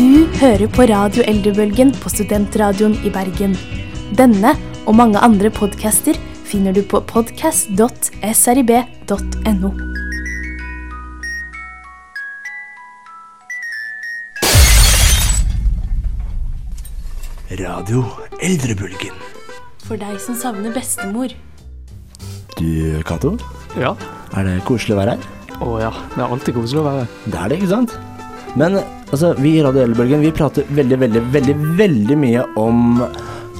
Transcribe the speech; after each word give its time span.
Du 0.00 0.24
hører 0.40 0.64
på 0.72 0.86
Radio 0.88 1.20
Eldrebølgen 1.28 1.90
på 2.00 2.08
Studentradioen 2.08 2.94
i 3.04 3.10
Bergen. 3.12 3.52
Denne 4.16 4.54
og 4.88 4.96
mange 4.96 5.20
andre 5.20 5.50
podcaster 5.52 6.16
finner 6.48 6.72
du 6.72 6.80
på 6.88 7.02
podcast.srib.no. 7.10 9.70
Radio 17.58 18.04
Eldrebølgen. 18.44 19.16
For 19.86 19.98
deg 19.98 20.20
som 20.22 20.36
savner 20.38 20.70
bestemor. 20.74 21.32
Du, 22.56 23.02
Cato, 23.06 23.36
Ja. 23.76 23.94
er 24.36 24.44
det 24.44 24.64
koselig 24.64 24.94
å 24.94 25.00
være 25.00 25.16
her? 25.16 25.20
Å 25.60 25.80
ja. 25.80 25.90
Det 26.14 26.22
er 26.22 26.30
alltid 26.30 26.54
koselig 26.54 26.80
å 26.80 26.84
være 26.84 26.98
her. 27.00 27.08
Det 27.26 27.38
er 27.40 27.48
det, 27.48 27.56
ikke 27.58 27.68
sant? 27.74 27.98
Men 28.58 28.80
altså, 29.10 29.34
vi 29.38 29.56
i 29.58 29.62
Radio 29.62 29.84
Elbølgen 29.84 30.24
vi 30.24 30.32
prater 30.34 30.66
veldig, 30.74 30.98
veldig, 31.04 31.22
veldig, 31.34 31.56
veldig 31.78 32.18
mye 32.18 32.46
om 32.58 33.04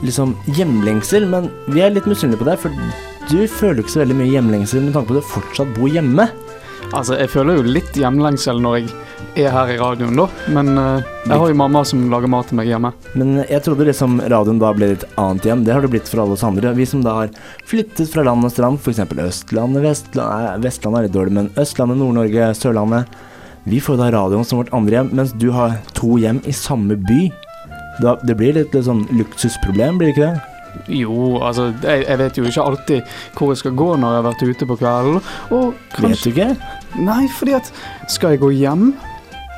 liksom 0.02 0.34
hjemlengsel, 0.56 1.28
men 1.30 1.50
vi 1.70 1.84
er 1.84 1.92
litt 1.94 2.08
misunnelige 2.08 2.40
på 2.40 2.48
deg, 2.48 2.62
for 2.62 3.30
du 3.30 3.44
føler 3.46 3.82
ikke 3.82 3.94
så 3.94 4.02
veldig 4.02 4.16
mye 4.18 4.32
hjemlengsel 4.32 4.86
med 4.86 4.96
tanke 4.96 5.12
på 5.12 5.18
at 5.18 5.22
du 5.22 5.34
fortsatt 5.34 5.76
bor 5.76 5.92
hjemme. 5.92 6.26
Altså, 6.90 7.14
jeg 7.20 7.30
føler 7.30 7.60
jo 7.60 7.72
litt 7.76 7.94
hjemlengsel 7.94 8.58
når 8.64 8.80
jeg 8.80 9.44
er 9.44 9.52
her 9.54 9.70
i 9.70 9.76
radioen, 9.78 10.16
da. 10.18 10.26
Men 10.50 10.72
uh, 10.74 11.04
jeg 11.28 11.38
har 11.38 11.52
jo 11.52 11.58
mamma 11.60 11.84
som 11.86 12.02
lager 12.10 12.32
mat 12.32 12.48
til 12.50 12.58
meg 12.58 12.70
hjemme. 12.72 12.90
Men 13.14 13.44
jeg 13.44 13.62
trodde 13.62 13.86
liksom 13.86 14.18
radioen 14.32 14.58
da 14.58 14.72
ble 14.74 14.88
litt 14.96 15.06
annet 15.20 15.46
hjem. 15.46 15.62
Det 15.66 15.76
har 15.76 15.86
det 15.86 15.92
blitt 15.92 16.10
for 16.10 16.24
alle 16.24 16.34
oss 16.34 16.46
andre. 16.46 16.72
Vi 16.74 16.88
som 16.88 17.04
da 17.06 17.14
har 17.20 17.34
flyttet 17.70 18.10
fra 18.10 18.24
land 18.26 18.48
og 18.48 18.50
strand, 18.50 18.80
f.eks. 18.82 19.04
Østlandet, 19.06 19.84
Vestlandet, 19.86 20.64
Vestlandet 20.64 20.98
er 20.98 21.06
litt 21.06 21.18
dårlig, 21.20 21.36
men 21.38 21.52
Østlandet, 21.60 22.00
Nord-Norge, 22.00 22.50
Sørlandet. 22.58 23.20
Vi 23.70 23.78
får 23.82 23.98
da 24.00 24.10
radioen 24.14 24.44
som 24.46 24.58
vårt 24.60 24.72
andre 24.74 24.98
hjem, 25.00 25.10
mens 25.20 25.32
du 25.38 25.50
har 25.54 25.76
to 25.96 26.16
hjem 26.18 26.40
i 26.50 26.54
samme 26.56 26.96
by. 27.06 27.20
Da, 28.02 28.16
det 28.26 28.34
blir 28.40 28.56
litt, 28.56 28.72
litt 28.74 28.86
sånn 28.86 29.04
luksusproblem, 29.14 29.98
blir 30.00 30.10
det 30.10 30.16
ikke 30.16 30.30
det? 30.30 30.46
Jo, 31.00 31.40
altså, 31.42 31.68
jeg, 31.82 32.04
jeg 32.06 32.18
vet 32.20 32.36
jo 32.38 32.44
ikke 32.46 32.64
alltid 32.64 33.14
hvor 33.34 33.50
jeg 33.50 33.58
skal 33.62 33.72
gå 33.78 33.88
når 33.98 34.12
jeg 34.14 34.20
har 34.20 34.26
vært 34.28 34.44
ute 34.52 34.68
på 34.70 34.76
kvelden. 34.80 35.22
Og 35.56 36.04
Vet 36.04 36.22
du 36.22 36.28
ikke? 36.30 36.50
Nei, 37.02 37.24
fordi 37.38 37.56
at 37.58 37.72
Skal 38.10 38.36
jeg 38.36 38.42
gå 38.44 38.52
hjem, 38.54 38.92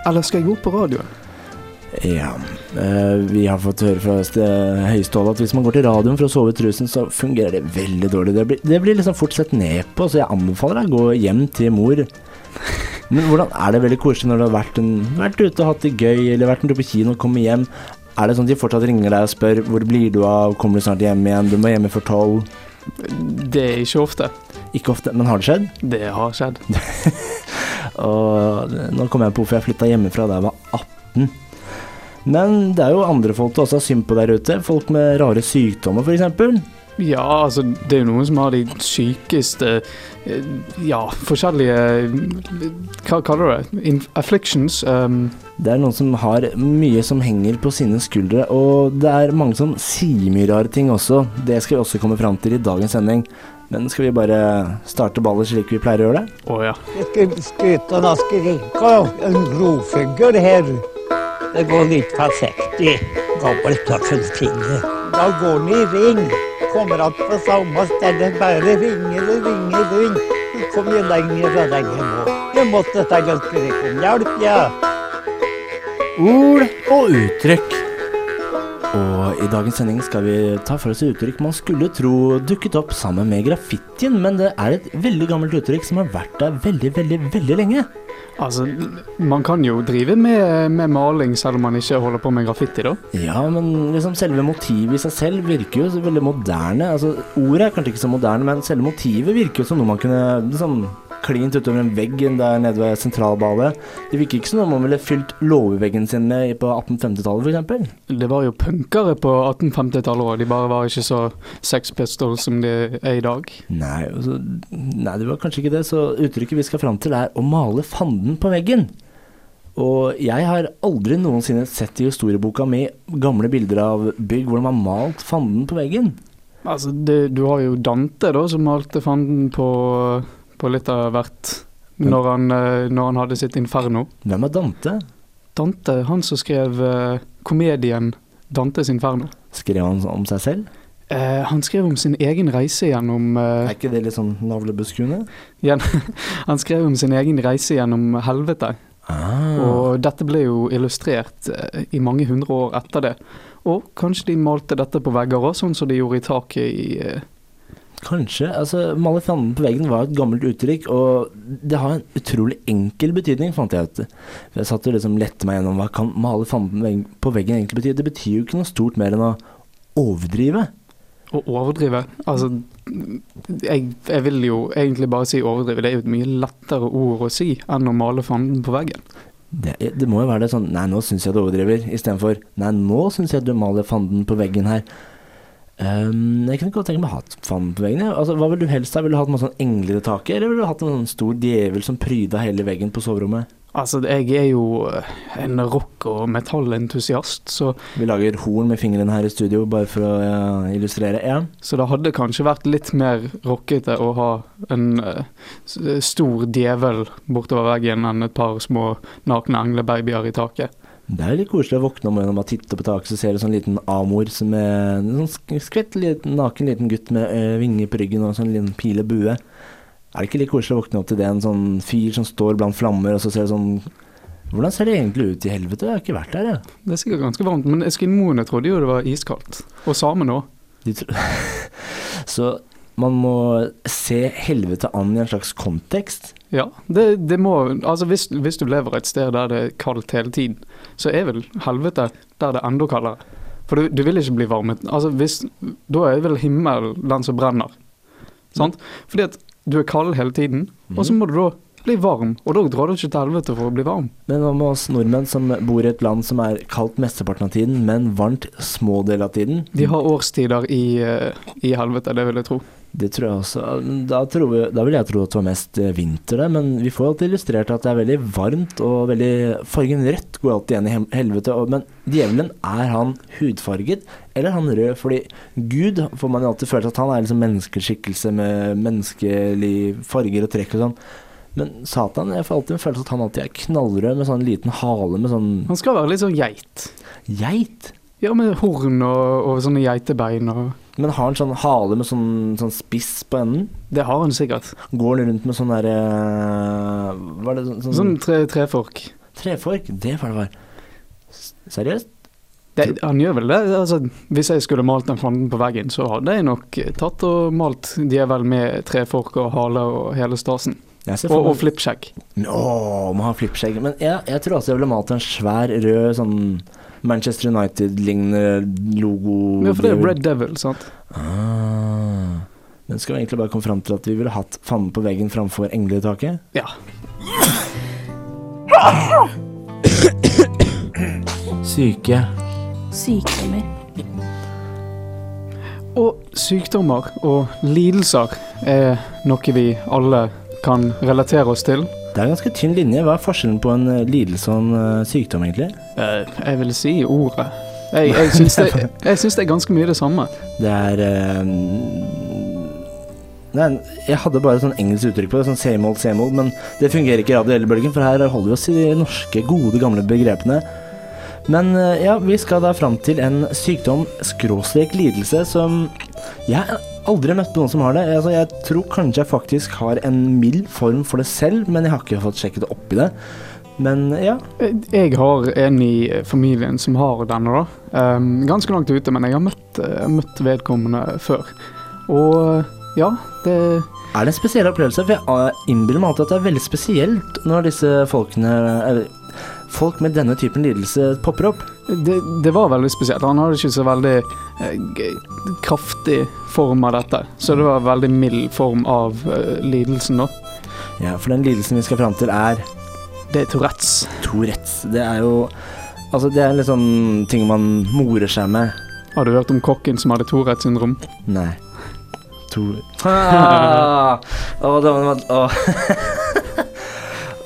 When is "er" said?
13.52-13.74, 18.16-18.28, 23.62-23.84, 32.84-32.94, 37.96-38.02, 45.72-45.80, 49.10-49.34, 84.60-84.76, 97.66-97.74, 113.00-113.20, 117.16-117.32, 134.46-134.54, 143.66-143.74, 175.92-175.94, 194.36-194.50, 211.26-211.36, 214.56-215.02, 219.36-220.16, 226.92-226.98, 239.60-239.76, 241.14-241.24, 242.60-242.68, 246.10-246.20, 249.78-249.86, 256.44-256.60, 267.92-268.00, 272.60-272.92, 274.50-274.56, 277.14-277.24, 283.44-283.56, 297.52-297.60, 319.96-320.02, 338.68-339.02, 342.20-342.28, 343.16-343.24, 349.42-349.48, 350.72-351.02, 384.12-384.26, 386.38-386.48, 402.30-402.60, 403.42-403.50, 405.02-405.22, 406.44-406.52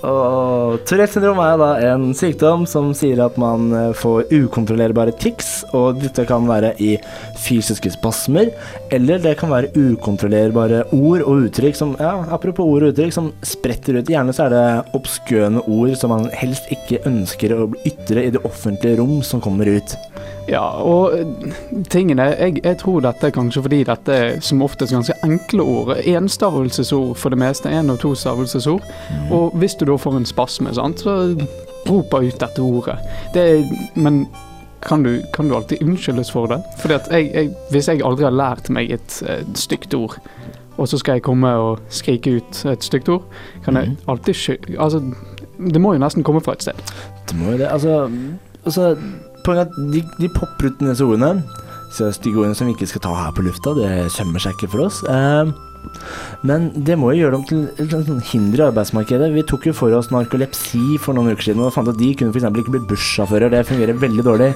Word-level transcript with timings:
Og 0.07 0.85
Tourettes 0.87 1.17
syndrom 1.17 1.41
er 1.43 1.57
da 1.59 1.69
en 1.89 2.11
sykdom 2.15 2.67
som 2.71 2.93
sier 2.95 3.19
at 3.25 3.39
man 3.41 3.71
eh, 3.75 3.93
får 3.97 4.31
ukontrollerbare 4.31 5.15
tics, 5.19 5.65
og 5.75 5.99
dette 6.03 6.27
kan 6.29 6.47
være 6.47 6.75
i 6.83 6.93
fysiske 7.43 7.91
spasmer, 7.97 8.53
eller 8.95 9.23
det 9.23 9.35
kan 9.41 9.51
være 9.51 9.73
ukontrollerbare 9.75 10.85
ord 10.95 11.25
og 11.27 11.49
uttrykk 11.49 11.79
som 11.79 11.97
Ja, 11.97 12.13
apropos 12.35 12.69
ord 12.69 12.87
og 12.87 12.93
uttrykk, 12.93 13.15
som 13.17 13.33
spretter 13.47 13.99
ut. 13.99 14.11
Gjerne 14.13 14.35
så 14.37 14.47
er 14.47 14.55
det 14.55 14.97
obskøne 14.99 15.65
ord 15.65 15.97
som 15.99 16.15
man 16.15 16.31
helst 16.37 16.71
ikke 16.75 17.03
ønsker 17.09 17.57
å 17.57 17.71
ytre 17.89 18.29
i 18.29 18.35
det 18.35 18.45
offentlige 18.47 19.01
rom, 19.01 19.19
som 19.27 19.43
kommer 19.43 19.71
ut. 19.79 19.97
Ja, 20.49 20.63
og 20.83 21.15
eh, 21.19 21.53
tingene 21.91 22.23
jeg, 22.39 22.61
jeg 22.65 22.79
tror 22.79 23.01
dette 23.03 23.27
er 23.27 23.35
kanskje 23.35 23.63
fordi 23.63 23.81
dette 23.89 24.13
er 24.15 24.41
som 24.41 24.63
oftest 24.63 24.93
ganske 24.95 25.15
enkle 25.27 25.63
ord. 25.63 25.97
Enstavelsesord 26.07 27.17
for 27.19 27.35
det 27.35 27.39
meste. 27.39 27.69
Én 27.71 27.91
og 27.91 27.99
to 28.01 28.15
Mm. 28.17 29.33
Og 29.33 29.51
hvis 29.59 29.75
du 29.75 29.85
da 29.85 29.97
får 29.97 30.17
en 30.17 30.27
spasme, 30.27 30.75
sant, 30.75 31.01
så 31.01 31.37
roper 31.89 32.27
ut 32.29 32.39
dette 32.41 32.63
ordet. 32.63 32.99
Det 33.35 33.65
men 33.95 34.27
kan 34.87 35.03
du, 35.03 35.21
kan 35.35 35.49
du 35.49 35.55
alltid 35.57 35.83
unnskyldes 35.83 36.31
for 36.31 36.47
det? 36.47 36.61
Fordi 36.79 36.95
at 36.95 37.09
jeg, 37.11 37.31
jeg, 37.35 37.51
Hvis 37.71 37.89
jeg 37.89 38.03
aldri 38.05 38.25
har 38.25 38.31
lært 38.31 38.69
meg 38.71 38.91
et, 38.91 39.23
et 39.29 39.59
stygt 39.59 39.95
ord, 39.95 40.17
og 40.79 40.89
så 40.89 40.99
skal 40.99 41.15
jeg 41.19 41.23
komme 41.23 41.49
og 41.49 41.79
skrike 41.89 42.37
ut 42.37 42.65
et 42.67 42.85
stygt 42.85 43.09
ord, 43.09 43.23
kan 43.65 43.77
jeg 43.77 43.89
Mhm. 43.89 43.97
alltid 44.09 44.35
sky... 44.35 44.57
Altså, 44.79 45.01
det 45.59 45.81
må 45.81 45.93
jo 45.95 45.99
nesten 45.99 46.23
komme 46.23 46.41
fra 46.41 46.53
et 46.53 46.63
sted. 46.63 46.75
Det 47.31 47.37
må 47.39 47.51
jo 47.53 47.59
det. 47.59 47.69
Altså, 47.73 48.11
altså 48.65 48.97
Poenget 49.47 49.69
at 49.71 49.77
de, 49.95 50.03
de 50.19 50.33
popper 50.35 50.73
ut 50.73 50.81
disse 50.83 51.07
ordene. 51.07 51.45
er 51.87 52.17
stygge 52.17 52.43
ordene 52.43 52.59
som 52.59 52.67
vi 52.67 52.75
ikke 52.75 52.91
skal 52.91 53.05
ta 53.07 53.15
her 53.15 53.35
på 53.37 53.47
lufta. 53.47 53.77
Det 53.79 54.11
sømmer 54.13 54.43
seg 54.43 54.57
ikke 54.57 54.73
for 54.75 54.89
oss. 54.89 55.05
Eh, 55.07 55.53
men 56.43 56.71
det 56.75 56.97
må 56.99 57.13
jo 57.13 57.25
gjøre 57.25 57.39
dem 57.39 57.45
til 57.47 57.61
et 57.85 57.95
sånn 58.09 58.25
hinder 58.27 58.65
i 58.65 58.67
arbeidsmarkedet. 58.71 59.31
Vi 59.37 59.47
tok 59.47 59.69
jo 59.71 59.77
for 59.77 59.95
oss 59.95 60.11
narkolepsi 60.11 60.99
for 61.03 61.15
noen 61.15 61.37
uker 61.37 61.51
siden 61.51 61.63
og 61.63 61.75
fant 61.77 61.93
at 61.93 62.01
de 62.01 62.11
kunne 62.19 62.35
f.eks. 62.35 62.49
ikke 62.51 62.75
bli 62.75 62.83
bussjåfører. 62.91 63.55
Det 63.55 63.69
fungerer 63.71 64.03
veldig 64.03 64.27
dårlig. 64.27 64.51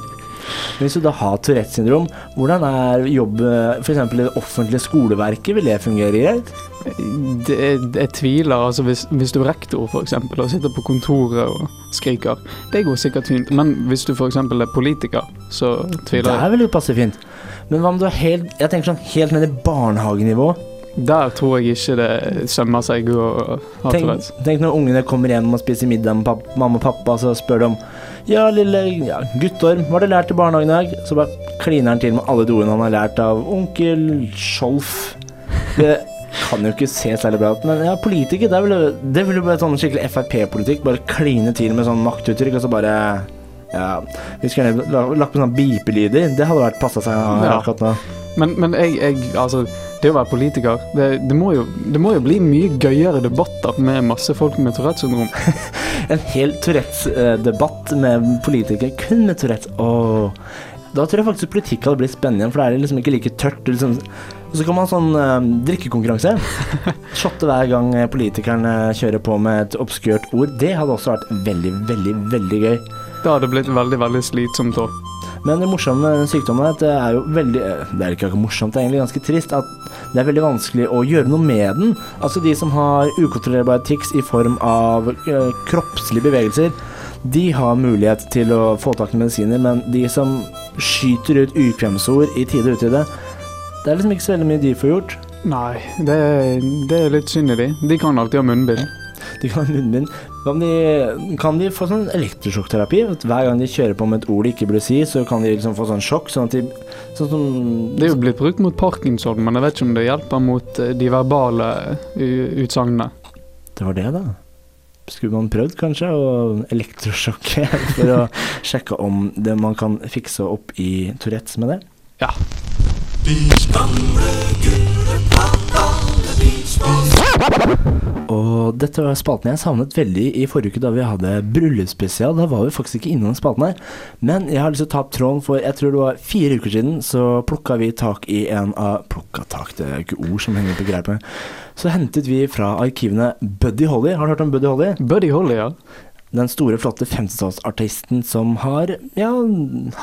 Hvis 0.80 0.96
du 0.96 1.04
da 1.04 1.12
har 1.14 1.38
Tourettes 1.44 1.78
syndrom, 1.78 2.08
hvordan 2.36 2.64
er 2.66 3.06
jobb 3.10 3.42
f.eks. 3.82 4.00
i 4.00 4.20
det 4.22 4.30
offentlige 4.40 4.82
skoleverket? 4.86 5.54
Vil 5.56 5.70
det 5.70 5.80
fungere 5.84 6.12
greit? 6.24 6.52
Det, 7.46 7.56
jeg 7.96 8.08
tviler. 8.16 8.56
altså 8.56 8.82
Hvis, 8.82 9.06
hvis 9.10 9.32
du 9.32 9.42
er 9.42 9.50
rektor 9.50 9.86
for 9.92 10.02
eksempel, 10.02 10.40
og 10.40 10.50
sitter 10.50 10.72
på 10.74 10.84
kontoret 10.86 11.44
og 11.44 11.68
skriker, 11.92 12.40
det 12.72 12.84
går 12.86 12.96
sikkert 12.96 13.28
fint. 13.28 13.50
Men 13.50 13.74
hvis 13.90 14.04
du 14.08 14.14
f.eks. 14.14 14.36
er 14.36 14.74
politiker, 14.74 15.28
så 15.50 15.76
tviler 16.08 16.32
jeg. 16.32 16.52
er 16.52 16.56
det 16.64 16.70
passe 16.72 16.94
fint. 16.96 17.20
Men 17.70 17.84
hva 17.84 17.92
om 17.92 18.00
du 18.00 18.06
er 18.08 18.16
helt 18.18 18.50
Jeg 18.58 18.70
tenker 18.72 18.90
sånn 18.90 19.04
helt 19.12 19.34
ned 19.36 19.46
i 19.46 19.54
barnehagenivå. 19.64 20.50
Der 20.96 21.30
tror 21.38 21.60
jeg 21.60 21.76
ikke 21.76 21.94
det 22.00 22.48
sømmer 22.50 22.82
seg 22.82 23.12
å 23.14 23.26
ha 23.84 23.92
Tourettes. 23.92 24.32
tenk 24.44 24.62
når 24.64 24.74
ungene 24.74 25.02
kommer 25.06 25.30
hjem 25.30 25.52
og 25.54 25.62
spiser 25.62 25.86
middag 25.90 26.18
med 26.18 26.48
mamma 26.58 26.80
og 26.80 26.82
pappa, 26.82 27.14
så 27.20 27.34
spør 27.38 27.62
de 27.62 27.68
om 27.70 27.76
Ja, 28.28 28.50
lille 28.52 28.82
ja, 29.06 29.20
guttorm, 29.40 29.82
hva 29.88 29.98
har 29.98 30.04
du 30.04 30.12
lært 30.12 30.30
i 30.32 30.36
barnehagen 30.36 30.70
i 30.70 30.74
dag? 30.76 31.06
Så 31.08 31.16
bare 31.18 31.56
kliner 31.62 31.94
han 31.94 32.02
til 32.02 32.14
med 32.16 32.28
alle 32.28 32.44
de 32.48 32.54
ordene 32.54 32.74
han 32.76 32.84
har 32.84 32.94
lært 32.94 33.20
av 33.22 33.40
onkel 33.52 34.06
Skjolf. 34.36 34.94
Det, 35.78 35.98
kan 36.50 36.62
jo 36.64 36.70
ikke 36.74 36.86
se 36.90 37.14
særlig 37.18 37.40
bra 37.42 37.52
ut. 37.56 37.64
Men 37.66 37.82
ja, 37.86 37.96
politiker, 38.02 38.50
det 38.52 38.60
ville 38.64 38.78
det 39.02 39.24
ville 39.26 39.40
jo 39.42 39.48
vært 39.48 39.64
sånn 39.64 39.76
skikkelig 39.80 40.06
Frp-politikk. 40.14 40.84
Bare 40.86 41.02
kline 41.10 41.52
til 41.58 41.74
med 41.74 41.88
sånn 41.88 42.02
maktuttrykk, 42.06 42.58
og 42.60 42.64
så 42.66 42.72
bare 42.72 42.94
Ja, 43.70 44.00
vi 44.42 44.48
skulle 44.50 44.72
gjerne 44.72 45.14
lagt 45.18 45.32
på 45.34 45.38
sånne 45.38 45.54
bipelyder. 45.54 46.32
Det 46.38 46.46
hadde 46.46 46.64
vært 46.64 46.80
passa 46.82 47.02
seg 47.04 47.14
Ja. 47.14 47.58
akkurat 47.60 47.84
nå. 47.84 47.92
Men, 48.38 48.54
men 48.62 48.74
jeg, 48.78 48.96
jeg 48.98 49.34
Altså, 49.38 49.64
det 50.00 50.10
å 50.12 50.16
være 50.16 50.30
politiker, 50.30 50.80
det, 50.96 51.08
det, 51.28 51.36
må 51.36 51.52
jo, 51.56 51.66
det 51.92 52.00
må 52.00 52.14
jo 52.16 52.24
bli 52.24 52.38
mye 52.40 52.72
gøyere 52.80 53.20
debatter 53.24 53.76
med 53.82 54.06
masse 54.08 54.34
folk 54.36 54.56
med 54.62 54.76
Tourettes 54.76 55.04
syndrom. 55.04 55.30
En 56.10 56.22
hel 56.32 56.56
Tourettes-debatt 56.64 57.92
med 58.00 58.24
politikere 58.46 58.94
kun 58.98 59.26
med 59.28 59.38
Tourettes. 59.38 59.70
Åh. 59.78 60.32
Da 60.96 61.04
tror 61.06 61.20
jeg 61.20 61.26
faktisk 61.28 61.52
politikk 61.52 61.86
hadde 61.86 62.00
blitt 62.00 62.16
spennende 62.16 62.42
igjen, 62.46 62.54
for 62.54 62.62
det 62.62 62.66
er 62.66 62.82
liksom 62.82 63.02
ikke 63.02 63.12
like 63.14 63.34
tørt. 63.38 63.60
Liksom. 63.68 63.94
Og 64.50 64.56
så 64.58 64.66
kan 64.66 64.74
man 64.74 64.88
ha 64.88 64.90
sånn 64.90 65.12
eh, 65.14 65.50
drikkekonkurranse. 65.68 66.34
Shotte 67.20 67.46
hver 67.46 67.70
gang 67.70 67.92
politikerne 67.92 68.10
politikeren 68.16 68.66
eh, 68.72 68.96
kjører 68.98 69.22
på 69.28 69.38
med 69.44 69.68
et 69.68 69.78
obskurt 69.84 70.26
ord. 70.34 70.56
Det 70.58 70.72
hadde 70.80 70.96
også 70.96 71.14
vært 71.14 71.30
veldig, 71.46 71.76
veldig, 71.92 72.16
veldig 72.34 72.64
gøy. 72.64 72.82
Det 73.20 73.30
hadde 73.30 73.52
blitt 73.52 73.70
veldig, 73.70 74.02
veldig 74.02 74.26
slitsomt 74.32 74.82
òg. 74.82 75.09
Men 75.46 75.62
det 75.62 75.68
morsomme 75.70 76.04
med 76.04 76.20
den 76.20 76.28
sykdommen 76.28 76.66
er 76.66 76.74
at 76.74 76.82
det 76.82 76.90
er 76.92 77.14
jo 77.16 77.22
veldig 77.32 77.60
eh, 77.64 77.92
Det 77.94 78.04
er 78.04 78.16
ikke 78.16 78.28
akkurat 78.28 78.42
morsomt, 78.42 78.74
det 78.74 78.80
er 78.80 78.86
egentlig 78.86 79.02
ganske 79.04 79.22
trist 79.24 79.54
at 79.56 79.70
det 80.12 80.20
er 80.20 80.28
veldig 80.28 80.44
vanskelig 80.44 80.88
å 80.90 81.02
gjøre 81.06 81.30
noe 81.32 81.44
med 81.44 81.80
den. 81.80 81.94
Altså 82.20 82.42
de 82.44 82.52
som 82.58 82.72
har 82.74 83.10
ukontrollerbare 83.16 83.84
tics 83.88 84.12
i 84.18 84.24
form 84.26 84.58
av 84.64 85.08
eh, 85.14 85.50
kroppslige 85.70 86.26
bevegelser, 86.28 86.74
de 87.22 87.50
har 87.52 87.76
mulighet 87.76 88.26
til 88.32 88.52
å 88.56 88.76
få 88.80 88.94
tak 88.96 89.14
i 89.14 89.20
medisiner, 89.20 89.60
men 89.60 89.82
de 89.92 90.06
som 90.08 90.40
skyter 90.80 91.42
ut 91.42 91.56
ukvemsord 91.58 92.32
i 92.36 92.46
tide 92.48 92.72
og 92.72 92.80
utide, 92.80 93.04
det 93.84 93.92
er 93.92 93.98
liksom 93.98 94.14
ikke 94.14 94.26
så 94.26 94.34
veldig 94.34 94.48
mye 94.48 94.62
de 94.62 94.76
får 94.76 94.92
gjort. 94.94 95.18
Nei, 95.48 95.80
det, 96.04 96.16
det 96.88 96.98
er 97.00 97.14
litt 97.14 97.32
synd 97.32 97.54
i 97.54 97.56
de. 97.56 97.70
De 97.88 97.96
kan 98.00 98.20
alltid 98.20 98.42
ha 98.42 98.44
munnbind. 98.44 98.82
De 99.40 99.48
kan 99.48 99.64
ha 99.64 99.72
munnbind. 99.72 100.10
Hva 100.40 100.54
om 100.54 100.60
de, 100.62 101.36
kan 101.40 101.58
de 101.60 101.68
få 101.74 101.84
sånn 101.90 102.06
elektrosjokkterapi? 102.16 103.02
At 103.12 103.24
hver 103.28 103.44
gang 103.50 103.58
de 103.60 103.68
kjører 103.68 103.96
på 103.98 104.06
med 104.08 104.22
et 104.22 104.30
ord 104.32 104.46
de 104.46 104.54
ikke 104.54 104.70
burde 104.70 104.80
si, 104.84 105.02
så 105.04 105.20
kan 105.28 105.44
de 105.44 105.52
liksom 105.52 105.74
få 105.76 105.84
sånn 105.90 106.00
sjokk, 106.04 106.30
sånn 106.32 106.48
at 106.48 106.56
de 106.56 106.64
Sånn 107.18 107.28
som 107.28 107.42
Det 107.98 108.06
er 108.06 108.12
jo 108.14 108.20
blitt 108.22 108.38
brukt 108.38 108.60
mot 108.62 108.76
parkinson, 108.78 109.42
men 109.44 109.58
jeg 109.58 109.64
vet 109.66 109.76
ikke 109.76 109.88
om 109.88 109.96
det 109.98 110.04
hjelper 110.06 110.44
mot 110.44 110.78
eh, 110.80 110.92
de 110.96 111.08
verbale 111.12 111.66
utsagnene. 112.16 113.10
Det 113.76 113.84
var 113.84 113.98
det, 113.98 114.06
da. 114.14 114.22
Skulle 115.10 115.34
man 115.34 115.50
prøvd, 115.52 115.74
kanskje, 115.80 116.08
å 116.08 116.30
elektrosjokke 116.72 117.66
for 117.98 118.14
å 118.14 118.20
sjekke 118.64 118.96
om 119.02 119.28
det 119.36 119.58
man 119.60 119.76
kan 119.76 119.98
fikse 120.08 120.46
opp 120.46 120.72
i 120.80 121.10
Tourettes 121.20 121.60
med 121.60 121.74
det? 121.74 121.80
Ja. 122.22 122.32
Og 128.30 128.76
dette 128.78 129.02
var 129.02 129.16
spalten 129.18 129.50
jeg 129.50 129.60
savnet 129.62 129.94
veldig 129.96 130.26
i 130.38 130.46
forrige 130.50 130.76
uke 130.76 130.82
da 130.84 130.92
vi 130.94 131.02
hadde 131.06 131.32
bryllupsspesial. 131.54 132.36
Da 132.38 132.46
var 132.50 132.66
vi 132.66 132.74
faktisk 132.74 133.00
ikke 133.00 133.14
innom 133.16 133.34
spalten 133.38 133.66
her. 133.66 133.80
Men 134.22 134.46
jeg 134.52 134.62
har 134.62 134.70
lyst 134.72 134.84
til 134.84 134.90
å 134.90 134.92
ta 134.94 135.00
opp 135.02 135.14
tråden, 135.16 135.42
for 135.44 135.58
jeg 135.58 135.76
tror 135.78 135.94
det 135.94 136.02
var 136.02 136.20
fire 136.30 136.58
uker 136.60 136.74
siden 136.76 137.00
så 137.04 137.24
plukka 137.48 137.78
vi 137.80 137.90
tak 137.96 138.28
i 138.30 138.44
en 138.54 138.74
av 138.78 139.08
Plukka 139.10 139.42
tak, 139.50 139.72
det 139.78 139.86
er 139.86 140.04
ikke 140.04 140.20
ord 140.28 140.42
som 140.44 140.58
henger 140.58 140.76
på 140.78 140.86
greip. 140.86 141.08
Så 141.78 141.90
hentet 141.90 142.28
vi 142.30 142.44
fra 142.50 142.76
arkivene 142.82 143.32
Buddy 143.40 143.88
Holly. 143.90 144.14
Har 144.14 144.28
du 144.28 144.34
hørt 144.34 144.44
om 144.44 144.54
Buddy 144.54 144.68
Holly? 144.70 144.92
Buddy 145.00 145.32
Holly, 145.34 145.56
ja. 145.58 145.70
Den 146.30 146.46
store, 146.46 146.78
flotte 146.78 147.08
50-tallsartisten 147.10 148.22
som 148.22 148.54
har 148.62 148.92
ja, 149.18 149.30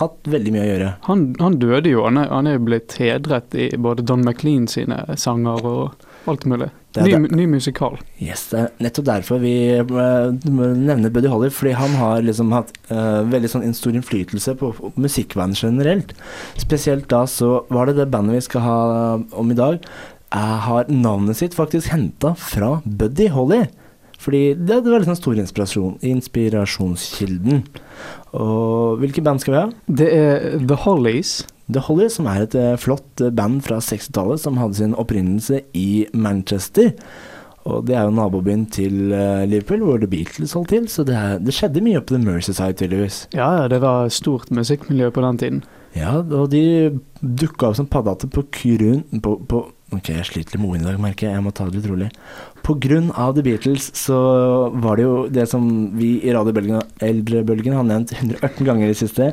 hatt 0.02 0.28
veldig 0.28 0.52
mye 0.52 0.66
å 0.66 0.68
gjøre. 0.74 0.90
Han, 1.08 1.24
han 1.40 1.56
døde 1.62 1.94
jo. 1.94 2.04
Han 2.04 2.20
er, 2.20 2.28
han 2.34 2.50
er 2.50 2.58
jo 2.58 2.66
blitt 2.68 2.98
hedret 3.00 3.56
i 3.56 3.70
både 3.80 4.04
Don 4.04 4.26
McLean 4.28 4.68
sine 4.68 5.00
sanger 5.16 5.64
og 5.64 6.07
alt 6.32 6.46
mulig. 6.50 6.70
Ny, 6.98 7.14
ny 7.30 7.46
musikal. 7.52 7.98
Yes, 8.24 8.48
det 8.52 8.60
er 8.60 8.84
nettopp 8.84 9.08
derfor 9.10 9.42
vi 9.44 9.54
eh, 9.78 10.48
nevner 10.48 11.14
Buddy 11.14 11.30
Holly, 11.32 11.52
fordi 11.54 11.76
han 11.78 11.96
har 12.00 12.24
liksom 12.26 12.54
hatt 12.56 12.74
uh, 12.90 13.22
veldig 13.30 13.52
sånn 13.54 13.76
stor 13.78 13.96
innflytelse 13.98 14.56
på, 14.60 14.72
på 14.78 14.92
musikkverden 14.98 15.58
generelt. 15.58 16.16
Spesielt 16.60 17.10
da 17.14 17.26
så 17.30 17.62
var 17.74 17.90
det 17.90 18.00
det 18.00 18.10
bandet 18.14 18.40
vi 18.40 18.46
skal 18.48 18.66
ha 18.66 18.80
om 19.38 19.54
i 19.54 19.58
dag, 19.58 19.82
jeg 20.28 20.62
har 20.68 20.90
navnet 20.92 21.40
sitt 21.40 21.56
faktisk 21.56 21.94
henta 21.94 22.34
fra 22.36 22.80
Buddy 22.84 23.30
Holly. 23.32 23.64
Fordi 24.20 24.58
det, 24.58 24.82
det 24.84 24.92
var 24.92 25.04
liksom 25.04 25.16
stor 25.16 25.38
inspirasjon, 25.40 26.00
inspirasjonskilden. 26.04 27.62
Og 28.36 28.98
hvilke 29.02 29.24
band 29.24 29.44
skal 29.44 29.54
vi 29.54 29.62
ha? 29.62 29.68
Det 30.02 30.08
er 30.12 30.58
The 30.58 30.80
Hollies. 30.84 31.40
The 31.68 31.84
Holly, 31.84 32.08
som 32.12 32.28
er 32.32 32.46
et 32.46 32.56
eh, 32.56 32.76
flott 32.80 33.24
eh, 33.24 33.34
band 33.36 33.66
fra 33.66 33.82
60-tallet 33.84 34.40
som 34.40 34.60
hadde 34.62 34.80
sin 34.80 34.96
opprinnelse 34.96 35.62
i 35.76 36.06
Manchester. 36.16 36.94
Og 37.68 37.84
det 37.90 37.98
er 38.00 38.06
jo 38.08 38.14
nabobyen 38.16 38.64
til 38.72 39.12
eh, 39.12 39.44
Liverpool, 39.50 39.84
hvor 39.84 40.00
The 40.00 40.08
Beatles 40.08 40.56
holdt 40.56 40.72
til. 40.72 40.88
Så 40.92 41.04
det, 41.08 41.18
er, 41.20 41.42
det 41.44 41.56
skjedde 41.56 41.84
mye 41.84 42.00
på 42.00 42.16
The 42.16 42.24
Mercyside, 42.24 42.78
tydeligvis. 42.80 43.26
Ja, 43.36 43.68
det 43.68 43.82
var 43.84 44.08
stort 44.16 44.52
musikkmiljø 44.52 45.12
på 45.12 45.26
den 45.26 45.42
tiden. 45.44 45.60
Ja, 45.96 46.20
og 46.20 46.52
de 46.52 47.00
dukka 47.22 47.72
opp 47.72 47.80
som 47.80 47.90
paddehatter 47.90 48.30
på 48.32 48.46
Kyrun 48.54 49.06
på, 49.24 49.38
på 49.50 49.66
Ok, 49.96 50.10
jeg 50.12 50.26
sliter 50.28 50.58
litt 50.58 50.60
med 50.60 50.68
ordene 50.68 50.84
i 50.84 50.88
dag, 50.90 50.98
merker 51.00 51.30
jeg. 51.30 51.36
Jeg 51.38 51.44
må 51.46 51.52
ta 51.56 51.64
det 51.64 51.78
litt 51.78 51.86
rolig. 51.88 52.08
På 52.68 52.74
grunn 52.84 53.06
av 53.16 53.38
The 53.38 53.44
Beatles 53.46 53.86
så 53.96 54.18
var 54.84 55.00
det 55.00 55.06
jo 55.06 55.14
det 55.32 55.46
som 55.48 55.70
vi 55.96 56.10
i 56.28 56.34
radiobølgen 56.36 56.82
Eldrebølgen 57.08 57.78
har 57.78 57.86
nevnt 57.88 58.12
118 58.18 58.68
ganger 58.68 58.84
i 58.84 58.92
det 58.92 59.00
siste. 59.00 59.30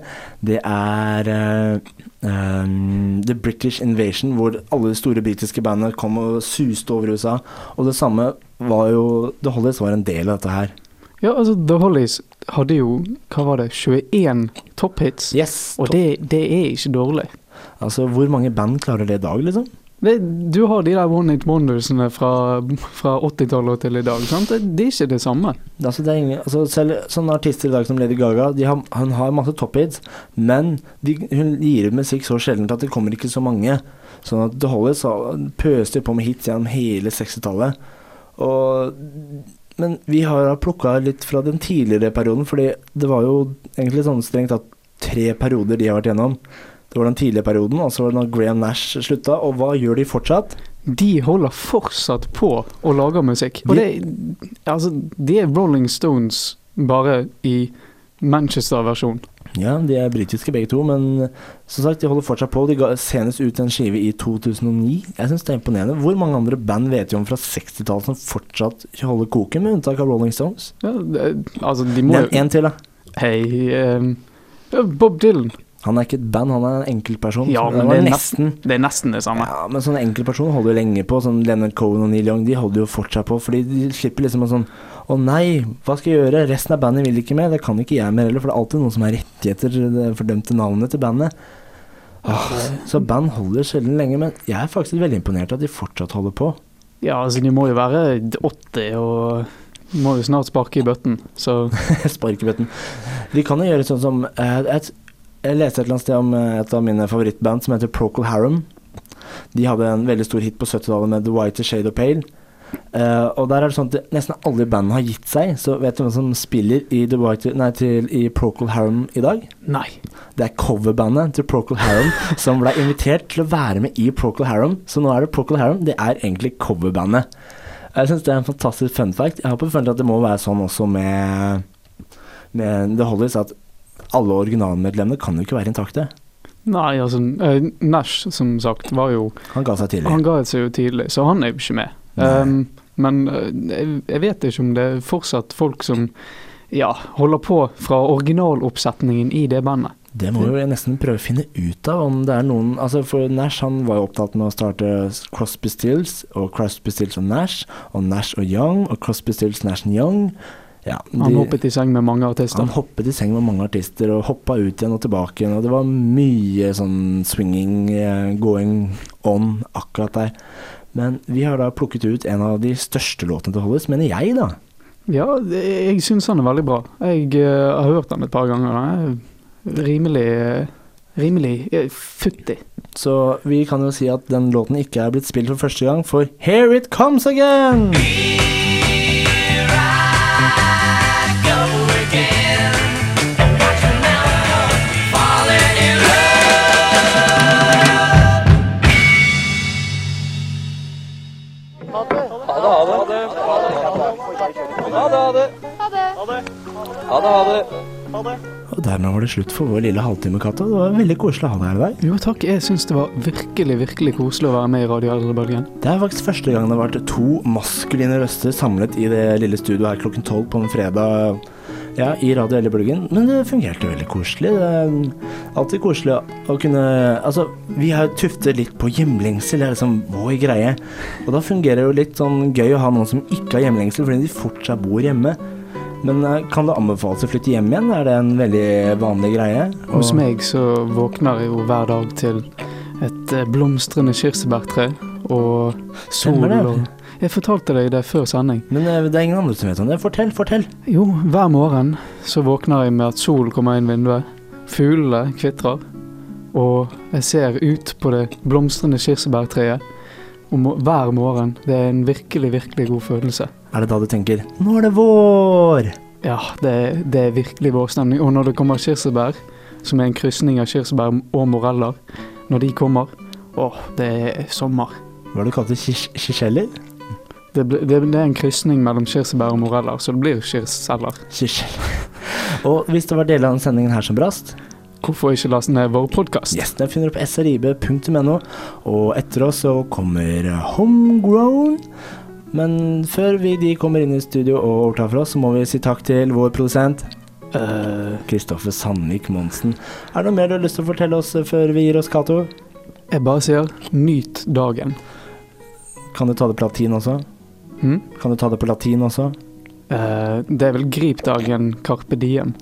Det 0.46 0.60
er 0.62 1.30
uh, 1.34 1.90
um, 2.22 3.18
The 3.26 3.34
British 3.34 3.82
Invasion, 3.82 4.36
hvor 4.38 4.60
alle 4.70 4.92
de 4.92 5.00
store 5.00 5.26
britiske 5.26 5.64
bandene 5.66 5.90
kom 5.98 6.22
og 6.22 6.38
suste 6.46 6.94
over 6.94 7.16
USA. 7.16 7.40
Og 7.74 7.90
det 7.90 7.98
samme 7.98 8.30
var 8.62 8.94
jo 8.94 9.34
The 9.42 9.56
Hollies 9.58 9.82
var 9.82 9.98
en 9.98 10.06
del 10.06 10.30
av 10.30 10.38
dette 10.38 10.54
her. 10.54 10.70
Ja, 11.22 11.32
altså, 11.32 11.54
The 11.54 11.78
Hollies 11.80 12.18
hadde 12.52 12.80
jo, 12.80 12.98
hva 13.32 13.46
var 13.46 13.62
det, 13.62 13.70
21 13.72 14.48
topphits. 14.80 15.32
Yes. 15.36 15.56
Og 15.80 15.92
det, 15.94 16.04
det 16.30 16.42
er 16.44 16.68
ikke 16.74 16.92
dårlig. 16.96 17.28
Altså, 17.84 18.08
hvor 18.10 18.28
mange 18.32 18.52
band 18.54 18.80
klarer 18.84 19.08
det 19.08 19.20
i 19.20 19.24
dag, 19.24 19.42
liksom? 19.46 19.70
Det, 20.04 20.18
du 20.52 20.66
har 20.68 20.82
de 20.84 20.92
der 20.92 21.08
One 21.08 21.32
Hit 21.32 21.46
Wondersene 21.48 22.10
fra, 22.12 22.60
fra 22.98 23.14
80-tallet 23.24 23.80
til 23.86 23.96
i 23.96 24.02
dag. 24.04 24.20
sant? 24.28 24.50
Det, 24.52 24.58
det 24.76 24.88
er 24.90 24.92
ikke 24.92 25.12
det 25.14 25.20
samme. 25.22 25.54
Altså, 25.80 26.04
det 26.04 26.12
er 26.12 26.20
ingen, 26.20 26.42
altså 26.42 26.64
selv 26.68 27.06
sånne 27.12 27.38
artister 27.38 27.70
i 27.70 27.72
dag 27.72 27.88
som 27.88 28.00
Lady 28.00 28.18
Gaga, 28.18 28.50
de 28.52 28.66
har, 28.68 28.82
hun 28.98 29.16
har 29.16 29.32
masse 29.32 29.54
top-hits, 29.56 30.02
men 30.36 30.74
de, 31.06 31.16
hun 31.32 31.56
gir 31.62 31.88
ut 31.88 31.96
musikk 32.02 32.26
så 32.28 32.36
sjeldent 32.42 32.74
at 32.74 32.84
det 32.84 32.92
kommer 32.92 33.16
ikke 33.16 33.32
så 33.32 33.40
mange. 33.44 33.78
Sånn 34.26 34.44
at 34.44 34.58
The 34.60 34.72
Hollies 34.72 35.06
pøste 35.60 36.04
på 36.04 36.16
med 36.16 36.28
hits 36.28 36.50
gjennom 36.50 36.68
hele 36.68 37.12
60-tallet. 37.14 37.80
Og 38.44 38.98
Men 39.76 39.98
vi 40.06 40.22
har 40.22 40.56
plukka 40.62 40.98
litt 41.02 41.24
fra 41.26 41.42
den 41.42 41.58
tidligere 41.58 42.12
perioden, 42.14 42.46
fordi 42.46 42.70
det 42.92 43.10
var 43.10 43.24
jo 43.26 43.34
egentlig 43.74 44.04
sånn 44.06 44.22
strengt 44.22 44.52
tatt 44.54 44.68
tre 45.02 45.32
perioder 45.38 45.80
de 45.80 45.88
har 45.90 45.98
vært 45.98 46.12
gjennom. 46.12 46.36
Det 46.92 47.00
var 47.00 47.08
den 47.10 47.18
tidlige 47.18 47.42
perioden, 47.42 47.80
og 47.82 47.90
så 47.90 48.04
var 48.04 48.12
det 48.12 48.18
når 48.20 48.30
Graham 48.36 48.60
Nash 48.62 49.00
slutta. 49.02 49.40
Og 49.42 49.56
hva 49.58 49.72
gjør 49.74 49.98
de 49.98 50.06
fortsatt? 50.06 50.54
De 50.84 51.10
holder 51.26 51.50
fortsatt 51.50 52.28
på 52.36 52.50
å 52.62 52.92
lage 52.94 53.22
musikk. 53.26 53.64
Og 53.66 53.74
det, 53.80 53.88
altså, 54.70 54.92
det 55.18 55.40
er 55.42 55.50
Rolling 55.50 55.88
Stones 55.90 56.54
bare 56.78 57.24
i 57.42 57.72
Manchester-versjon. 58.22 59.18
Ja, 59.60 59.76
de 59.78 59.94
er 60.00 60.10
britiske 60.10 60.50
begge 60.54 60.66
to, 60.72 60.80
men 60.86 61.28
som 61.70 61.84
sagt, 61.84 62.02
de 62.02 62.08
holder 62.10 62.26
fortsatt 62.26 62.50
på. 62.54 62.64
De 62.66 62.74
ga 62.78 62.90
senest 62.98 63.42
ut 63.42 63.60
en 63.62 63.70
skive 63.70 64.00
i 64.00 64.10
2009. 64.18 64.96
Jeg 65.14 65.30
syns 65.30 65.46
det 65.46 65.54
er 65.54 65.60
imponerende. 65.60 65.98
Hvor 66.02 66.18
mange 66.18 66.40
andre 66.40 66.58
band 66.58 66.90
vet 66.90 67.14
vi 67.14 67.18
om 67.20 67.26
fra 67.28 67.38
60-tallet 67.38 68.08
som 68.10 68.18
fortsatt 68.18 68.88
holder 69.02 69.30
koken, 69.30 69.62
med 69.62 69.78
unntak 69.78 70.02
av 70.02 70.10
Rolling 70.10 70.34
Stones? 70.34 70.72
Ja, 70.82 70.90
det, 70.98 71.28
altså, 71.60 71.86
de 71.86 72.02
må 72.02 72.18
Nevn 72.18 72.34
en 72.40 72.50
til, 72.50 72.66
da. 72.66 72.74
Hei 73.20 73.38
um, 73.94 74.16
Bob 74.98 75.20
Dylan. 75.22 75.52
Han 75.84 75.98
er 76.00 76.06
ikke 76.06 76.16
et 76.16 76.28
band, 76.32 76.52
han 76.54 76.64
er 76.64 76.76
en 76.78 76.94
enkeltperson. 76.94 77.50
Ja, 77.52 77.66
men 77.72 77.90
det 77.90 77.98
er 77.98 78.06
nesten 78.06 78.52
Det 78.62 78.72
er 78.72 78.80
nesten 78.80 79.12
det 79.12 79.20
samme. 79.26 79.44
ja, 79.48 79.66
men 79.68 79.84
sånne 79.84 80.00
enkeltpersoner 80.04 80.56
holder 80.56 80.72
jo 80.72 80.76
lenge 80.78 81.04
på. 81.08 81.18
Sånn 81.24 81.42
Leonard 81.44 81.74
Cohen 81.76 82.06
og 82.06 82.12
Neil 82.12 82.30
Young 82.30 82.46
De 82.48 82.56
holder 82.56 82.84
jo 82.84 82.88
fortsatt 82.88 83.28
på, 83.28 83.36
fordi 83.42 83.60
de 83.68 83.90
slipper 83.96 84.24
liksom 84.24 84.46
en 84.46 84.52
sånn 84.54 84.64
Å 85.12 85.18
nei, 85.20 85.60
hva 85.84 85.98
skal 86.00 86.14
jeg 86.14 86.22
gjøre? 86.22 86.46
Resten 86.48 86.76
av 86.76 86.80
bandet 86.80 87.04
vil 87.04 87.20
ikke 87.20 87.36
mer. 87.36 87.52
Det 87.52 87.60
kan 87.64 87.80
ikke 87.80 87.98
jeg 87.98 88.16
mer 88.16 88.30
heller, 88.30 88.40
for 88.40 88.48
det 88.48 88.56
er 88.56 88.62
alltid 88.62 88.84
noen 88.84 88.94
som 88.96 89.04
har 89.04 89.16
rettigheter 89.18 89.76
det 89.98 90.06
fordømte 90.16 90.56
navnet 90.56 90.94
til 90.94 91.02
bandet. 91.02 91.36
Åh, 92.24 92.52
så 92.88 93.02
band 93.04 93.34
holder 93.36 93.66
sjelden 93.68 93.98
lenge, 94.00 94.16
men 94.16 94.32
jeg 94.48 94.56
er 94.56 94.70
faktisk 94.72 94.96
veldig 95.02 95.20
imponert 95.20 95.52
at 95.52 95.60
de 95.60 95.68
fortsatt 95.68 96.16
holder 96.16 96.32
på. 96.32 96.54
Ja, 97.04 97.18
altså, 97.20 97.42
de 97.44 97.52
må 97.52 97.66
jo 97.68 97.76
være 97.76 98.00
80 98.40 98.96
og 98.96 99.98
må 100.00 100.16
jo 100.18 100.24
snart 100.26 100.48
sparke 100.48 100.80
i 100.80 100.86
bøtten, 100.86 101.18
så 101.36 101.68
bøtten 102.24 102.68
De 103.34 103.44
kan 103.46 103.60
jo 103.60 103.68
gjøre 103.68 103.86
sånn 103.86 104.00
som 104.02 104.24
uh, 104.24 104.60
et, 104.72 104.88
Jeg 105.44 105.58
leste 105.60 105.82
et 105.82 105.84
eller 105.84 105.98
annet 105.98 106.06
sted 106.06 106.16
om 106.16 106.30
eh, 106.38 106.60
et 106.62 106.70
av 106.72 106.84
mine 106.84 107.04
favorittband 107.10 107.64
som 107.64 107.74
heter 107.74 107.90
Procol 107.92 108.24
Harum. 108.30 108.62
De 109.52 109.66
hadde 109.68 109.90
en 109.90 110.06
veldig 110.08 110.24
stor 110.24 110.40
hit 110.40 110.56
på 110.56 110.68
70-tallet 110.70 111.10
med 111.12 111.26
The 111.26 111.34
White 111.34 111.66
Shade 111.66 111.90
of 111.90 111.96
Pale. 111.98 112.24
Uh, 112.94 113.28
og 113.38 113.50
der 113.50 113.62
er 113.62 113.70
det 113.70 113.76
sånn 113.76 113.90
at 113.92 114.08
nesten 114.14 114.38
alle 114.48 114.64
bandene 114.66 114.96
har 114.96 115.04
gitt 115.04 115.28
seg. 115.30 115.52
Så 115.60 115.76
vet 115.82 115.98
du 115.98 116.04
hvem 116.04 116.14
som 116.14 116.30
spiller 116.38 116.86
i, 116.88 117.02
The 117.10 117.18
White, 117.20 117.52
nei, 117.60 117.68
til, 117.76 118.08
i 118.08 118.24
Procol 118.32 118.72
Harum 118.72 119.04
i 119.14 119.22
dag? 119.22 119.44
Nei. 119.68 119.84
Det 120.38 120.46
er 120.48 120.54
coverbandet 120.58 121.36
til 121.36 121.46
Procol 121.50 121.78
Harum 121.82 122.08
som 122.44 122.62
ble 122.62 122.72
invitert 122.80 123.28
til 123.34 123.44
å 123.44 123.48
være 123.52 123.84
med 123.84 124.00
i 124.00 124.08
Procol 124.16 124.48
Harum. 124.48 124.78
Så 124.90 125.04
nå 125.04 125.12
er 125.12 125.26
det 125.26 125.32
Procol 125.36 125.60
Harum, 125.60 125.84
det 125.86 125.98
er 125.98 126.16
egentlig 126.22 126.54
coverbandet. 126.62 127.36
Jeg 127.94 128.10
syns 128.10 128.24
det 128.26 128.32
er 128.32 128.40
en 128.40 128.48
fantastisk 128.48 128.96
fun 128.96 129.12
fact. 129.14 129.44
Jeg 129.44 129.52
har 129.52 129.60
på 129.60 129.68
følelsen 129.68 129.92
at 129.92 130.00
det 130.00 130.08
må 130.08 130.18
være 130.24 130.40
sånn 130.42 130.64
også 130.64 130.88
med, 130.90 131.68
med 132.56 132.96
The 132.96 133.06
Hollies, 133.12 133.36
at 133.38 133.52
alle 134.16 134.38
originalmedlemmene 134.44 135.20
kan 135.20 135.36
jo 135.38 135.46
ikke 135.46 135.58
være 135.58 135.72
intakte. 135.72 136.08
Nei, 136.64 136.94
altså 136.96 137.20
eh, 137.44 137.66
Nash, 137.84 138.30
som 138.32 138.54
sagt, 138.60 138.88
var 138.96 139.12
jo 139.12 139.28
Han 139.52 139.66
ga 139.66 139.76
seg 139.76 139.90
tidlig. 139.92 140.12
Han 140.14 140.24
ga 140.24 140.38
seg 140.48 140.64
jo 140.64 140.72
tidlig, 140.72 141.10
så 141.12 141.26
han 141.28 141.44
er 141.44 141.52
jo 141.52 141.60
ikke 141.60 141.76
med. 141.82 142.00
Um, 142.16 142.56
men 142.96 143.26
eh, 143.28 143.50
jeg, 143.74 144.00
jeg 144.08 144.24
vet 144.24 144.48
ikke 144.48 144.64
om 144.64 144.72
det 144.78 144.86
er 144.86 145.04
fortsatt 145.04 145.52
folk 145.56 145.84
som 145.84 146.08
ja, 146.74 146.94
holder 147.18 147.42
på 147.44 147.58
fra 147.76 148.00
originaloppsetningen 148.14 149.32
i 149.36 149.44
det 149.50 149.60
bandet. 149.66 149.92
Det 150.14 150.30
må 150.30 150.44
jo 150.46 150.54
jeg 150.54 150.70
nesten 150.70 150.94
prøve 151.02 151.18
å 151.18 151.22
finne 151.22 151.42
ut 151.56 151.88
av 151.90 152.04
om 152.04 152.20
det 152.22 152.36
er 152.36 152.44
noen 152.46 152.76
altså 152.78 153.00
For 153.02 153.26
Nash 153.26 153.64
han 153.64 153.80
var 153.88 153.98
jo 153.98 154.04
opptatt 154.06 154.36
med 154.38 154.46
å 154.46 154.52
starte 154.54 154.90
Crosby 155.34 155.72
Stills 155.72 156.20
og 156.38 156.52
Crosby 156.54 156.94
Stills 156.94 157.18
og 157.18 157.26
Nash, 157.26 157.66
og 157.90 158.06
Nash 158.06 158.38
og 158.38 158.46
Young 158.46 158.84
og 158.86 159.00
Crosby 159.02 159.34
Stills, 159.34 159.64
Nash 159.66 159.88
og 159.88 159.96
Young. 159.96 160.20
Ja, 160.84 160.98
Han 161.12 161.36
hoppet 161.38 161.64
i 161.64 161.70
seng 161.72 161.92
med 161.94 162.04
mange 162.04 162.28
artister. 162.28 162.60
han 162.60 162.74
hoppet 162.74 163.06
i 163.08 163.12
seng 163.16 163.32
med 163.32 163.42
mange 163.46 163.64
artister 163.64 164.10
og 164.12 164.26
hoppa 164.28 164.58
ut 164.60 164.82
igjen 164.82 164.92
og 164.92 165.00
tilbake 165.00 165.40
igjen, 165.40 165.56
og 165.56 165.64
det 165.64 165.72
var 165.72 165.86
mye 165.88 166.72
sånn 166.76 167.24
swinging 167.24 167.88
eh, 167.94 168.34
going 168.36 168.92
on 169.24 169.62
akkurat 169.72 170.12
der. 170.18 170.34
Men 170.94 171.18
vi 171.26 171.42
har 171.42 171.58
da 171.58 171.72
plukket 171.74 172.04
ut 172.04 172.26
en 172.28 172.44
av 172.44 172.60
de 172.62 172.74
største 172.78 173.26
låtene 173.26 173.56
til 173.56 173.64
Hollis, 173.64 173.88
mener 173.90 174.12
jeg, 174.12 174.36
da. 174.36 174.52
Ja, 175.10 175.26
jeg 175.36 175.98
syns 176.04 176.30
han 176.30 176.40
er 176.40 176.46
veldig 176.46 176.64
bra. 176.64 176.78
Jeg 177.02 177.32
uh, 177.36 177.74
har 177.76 177.90
hørt 177.98 178.14
han 178.14 178.24
et 178.24 178.32
par 178.32 178.48
ganger. 178.48 178.78
Er 178.78 179.82
rimelig 179.84 180.24
eh, 180.24 180.72
rimelig 181.20 181.54
uh, 181.74 181.88
futtig. 181.92 182.60
Så 182.96 183.38
vi 183.44 183.64
kan 183.68 183.82
jo 183.84 183.92
si 183.92 184.08
at 184.08 184.30
den 184.32 184.52
låten 184.54 184.78
ikke 184.80 185.04
er 185.04 185.16
blitt 185.16 185.28
spilt 185.28 185.50
for 185.52 185.66
første 185.66 185.88
gang, 185.88 186.04
for 186.06 186.30
Here 186.38 186.72
It 186.76 186.92
Comes 186.94 187.26
Again! 187.26 187.90
Og 208.74 208.80
dermed 208.82 209.12
var 209.14 209.22
det 209.22 209.30
slutt 209.32 209.52
for 209.54 209.70
vår 209.70 209.84
lille 209.86 210.02
halvtime, 210.02 210.40
Katta. 210.42 210.66
Det 210.66 210.78
var 210.78 210.94
veldig 210.96 211.16
koselig 211.20 211.46
å 211.48 211.52
ha 211.52 211.58
deg 211.60 211.66
her 211.68 211.76
i 211.76 211.82
dag. 211.82 212.04
Jo 212.08 212.18
takk, 212.22 212.46
jeg 212.48 212.62
syns 212.64 212.86
det 212.90 212.96
var 212.96 213.12
virkelig, 213.26 213.76
virkelig 213.84 214.14
koselig 214.18 214.50
å 214.50 214.54
være 214.56 214.70
med 214.74 214.86
i 214.86 214.88
Radio 214.90 215.12
Eldrebølgen. 215.14 215.66
Det 215.84 215.90
er 215.92 216.00
faktisk 216.02 216.30
første 216.30 216.54
gang 216.54 216.68
det 216.70 216.76
har 216.76 216.84
vært 216.86 217.10
to 217.10 217.40
maskuline 217.56 218.20
røster 218.22 218.54
samlet 218.54 218.96
i 219.00 219.10
det 219.12 219.26
lille 219.42 219.60
studioet 219.60 219.90
her 219.92 220.02
klokken 220.04 220.26
tolv 220.26 220.48
på 220.52 220.62
en 220.62 220.72
fredag. 220.72 221.42
Ja, 221.94 222.14
i 222.18 222.32
Radio 222.34 222.70
bloggen. 222.70 223.06
Men 223.14 223.28
det 223.30 223.44
fungerte 223.46 223.86
veldig 223.86 224.06
koselig. 224.10 224.50
Det 224.50 224.66
er 224.66 224.94
alltid 225.54 225.82
koselig 225.84 226.16
å, 226.50 226.56
kunne 226.58 226.82
Altså, 227.22 227.46
vi 227.78 227.92
har 227.94 228.10
tuftet 228.18 228.58
litt 228.58 228.72
på 228.80 228.90
hjemlengsel, 228.90 229.62
det 229.62 229.68
er 229.68 229.74
liksom 229.76 230.00
vår 230.10 230.32
greie. 230.42 230.72
Og 231.24 231.30
da 231.36 231.42
fungerer 231.44 231.82
det 231.82 231.86
jo 231.86 231.98
litt 232.00 232.18
sånn 232.18 232.50
gøy 232.56 232.74
å 232.74 232.82
ha 232.82 232.90
noen 232.90 233.10
som 233.12 233.22
ikke 233.30 233.60
har 233.60 233.68
hjemlengsel, 233.68 234.08
fordi 234.08 234.26
de 234.26 234.32
fortsatt 234.32 234.82
bor 234.82 235.04
hjemme. 235.04 235.36
Men 236.04 236.24
eh, 236.26 236.42
kan 236.52 236.66
det 236.68 236.76
anbefales 236.76 237.24
å 237.24 237.30
flytte 237.30 237.54
hjem 237.54 237.70
igjen? 237.70 237.92
Er 237.94 238.08
det 238.08 238.18
en 238.18 238.34
veldig 238.42 238.68
vanlig 239.00 239.34
greie? 239.36 239.68
Hos 239.94 240.10
meg 240.16 240.42
så 240.44 240.64
våkner 240.90 241.44
jeg 241.44 241.52
jo 241.52 241.62
hver 241.70 241.88
dag 241.94 242.10
til 242.18 242.42
et 243.04 243.36
eh, 243.38 243.46
blomstrende 243.54 244.14
kirsebærtre 244.16 244.90
og 245.32 245.78
sol 246.12 246.42
og 246.42 246.82
Jeg 247.22 247.30
fortalte 247.30 247.74
deg 247.76 247.90
det 247.94 248.02
før 248.06 248.26
sending. 248.28 248.62
Men 248.74 248.86
eh, 248.90 249.06
det 249.06 249.18
er 249.18 249.28
ingen 249.28 249.38
andre 249.38 249.54
som 249.56 249.70
vet 249.70 249.80
om 249.82 249.90
det. 249.90 250.00
Fortell, 250.02 250.32
fortell. 250.34 250.66
Jo, 250.90 251.06
hver 251.30 251.50
morgen 251.52 251.94
så 252.26 252.42
våkner 252.44 252.86
jeg 252.86 252.96
med 252.96 253.12
at 253.12 253.20
sol 253.22 253.50
kommer 253.54 253.78
inn 253.78 253.90
vinduet. 253.90 254.26
Fuglene 254.70 255.34
kvitrer. 255.38 255.82
Og 256.54 256.92
jeg 257.14 257.26
ser 257.26 257.58
ut 257.62 257.94
på 258.00 258.14
det 258.14 258.24
blomstrende 258.46 258.98
kirsebærtreet. 259.02 259.82
Og 260.54 260.70
hver 260.86 261.10
morgen. 261.14 261.56
Det 261.64 261.74
er 261.74 261.90
en 261.90 262.04
virkelig, 262.06 262.52
virkelig 262.54 262.88
god 262.90 263.06
følelse. 263.10 263.48
Er 263.74 263.82
det 263.82 263.90
da 263.90 263.98
du 263.98 264.06
tenker 264.06 264.44
'nå 264.60 264.78
er 264.78 264.82
det 264.82 264.94
vår'? 264.94 265.94
Ja, 266.24 266.38
det, 266.62 267.04
det 267.12 267.20
er 267.20 267.36
virkelig 267.36 267.72
vårstemning. 267.74 268.20
Og 268.20 268.32
når 268.32 268.42
det 268.44 268.56
kommer 268.56 268.78
kirsebær, 268.78 269.34
som 269.82 270.00
er 270.00 270.04
en 270.04 270.14
krysning 270.14 270.60
av 270.60 270.66
kirsebær 270.66 271.12
og 271.32 271.48
moreller, 271.48 271.92
når 272.48 272.58
de 272.58 272.72
kommer 272.72 273.06
Åh, 273.56 273.76
det 273.96 274.06
er 274.06 274.46
sommer. 274.50 274.90
Hva 275.30 275.40
er 275.40 275.44
det 275.44 275.52
du 275.52 275.54
kalte 275.54 275.76
kisjeller? 276.18 276.66
Det, 277.54 277.62
ble- 277.70 277.84
det, 277.86 278.00
det 278.10 278.18
er 278.18 278.26
en 278.26 278.34
krysning 278.34 278.80
mellom 278.82 279.04
kirsebær 279.06 279.52
og 279.54 279.60
moreller, 279.62 279.98
så 280.02 280.12
det 280.14 280.20
blir 280.24 280.40
kirseller. 280.42 281.14
Og 282.66 282.88
hvis 282.90 283.06
det 283.10 283.18
var 283.18 283.28
deler 283.28 283.46
av 283.48 283.54
denne 283.54 283.62
sendingen 283.64 283.94
her 283.94 284.02
som 284.06 284.16
brast, 284.18 284.56
Hvorfor 285.04 285.34
ikke 285.36 285.50
laste 285.52 285.68
ned 285.74 285.90
vår 285.92 286.06
podkast? 286.14 286.54
yes, 286.56 286.70
den 286.78 286.88
finner 286.88 287.10
du 287.10 287.18
på 287.18 287.24
srib.no, 287.28 288.38
og 288.88 289.10
etter 289.20 289.42
oss 289.44 289.58
så 289.66 289.74
kommer 289.92 290.46
Homegrown. 290.78 291.74
Men 292.56 293.02
før 293.04 293.36
vi 293.42 293.52
de 293.60 293.74
kommer 293.76 294.00
inn 294.00 294.14
i 294.16 294.22
studio 294.24 294.56
og 294.62 294.78
overtar 294.86 295.10
for 295.12 295.20
oss, 295.20 295.34
så 295.34 295.42
må 295.42 295.50
vi 295.58 295.66
si 295.68 295.80
takk 295.84 296.00
til 296.08 296.32
vår 296.32 296.54
produsent 296.56 297.04
Kristoffer 297.52 298.22
Kristoffer 298.30 298.72
Sandvik 298.74 299.28
Monsen. 299.30 299.76
Er 300.16 300.24
det 300.24 300.30
noe 300.32 300.38
mer 300.40 300.48
du 300.50 300.56
har 300.56 300.62
lyst 300.64 300.80
til 300.80 300.86
å 300.86 300.88
fortelle 300.88 301.20
oss 301.20 301.34
før 301.46 301.70
vi 301.76 301.84
gir 301.84 302.00
oss, 302.00 302.08
Cato? 302.10 302.40
jeg 303.12 303.20
bare 303.22 303.44
sier 303.44 303.68
nyt 303.92 304.40
dagen. 304.56 304.96
Kan 306.16 306.26
du 306.26 306.34
ta 306.34 306.48
det 306.48 306.56
på 306.58 306.64
latin 306.64 306.96
også? 306.96 307.20
Hm? 307.84 308.00
Kan 308.20 308.32
du 308.32 308.36
ta 308.40 308.48
det 308.48 308.58
på 308.62 308.68
latin 308.70 309.04
også? 309.04 309.28
Uh, 309.92 310.40
det 310.48 310.64
er 310.64 310.76
vel 310.78 310.88
grip 310.88 311.20
dagen 311.26 311.74
carpe 311.84 312.16
diem. 312.16 312.54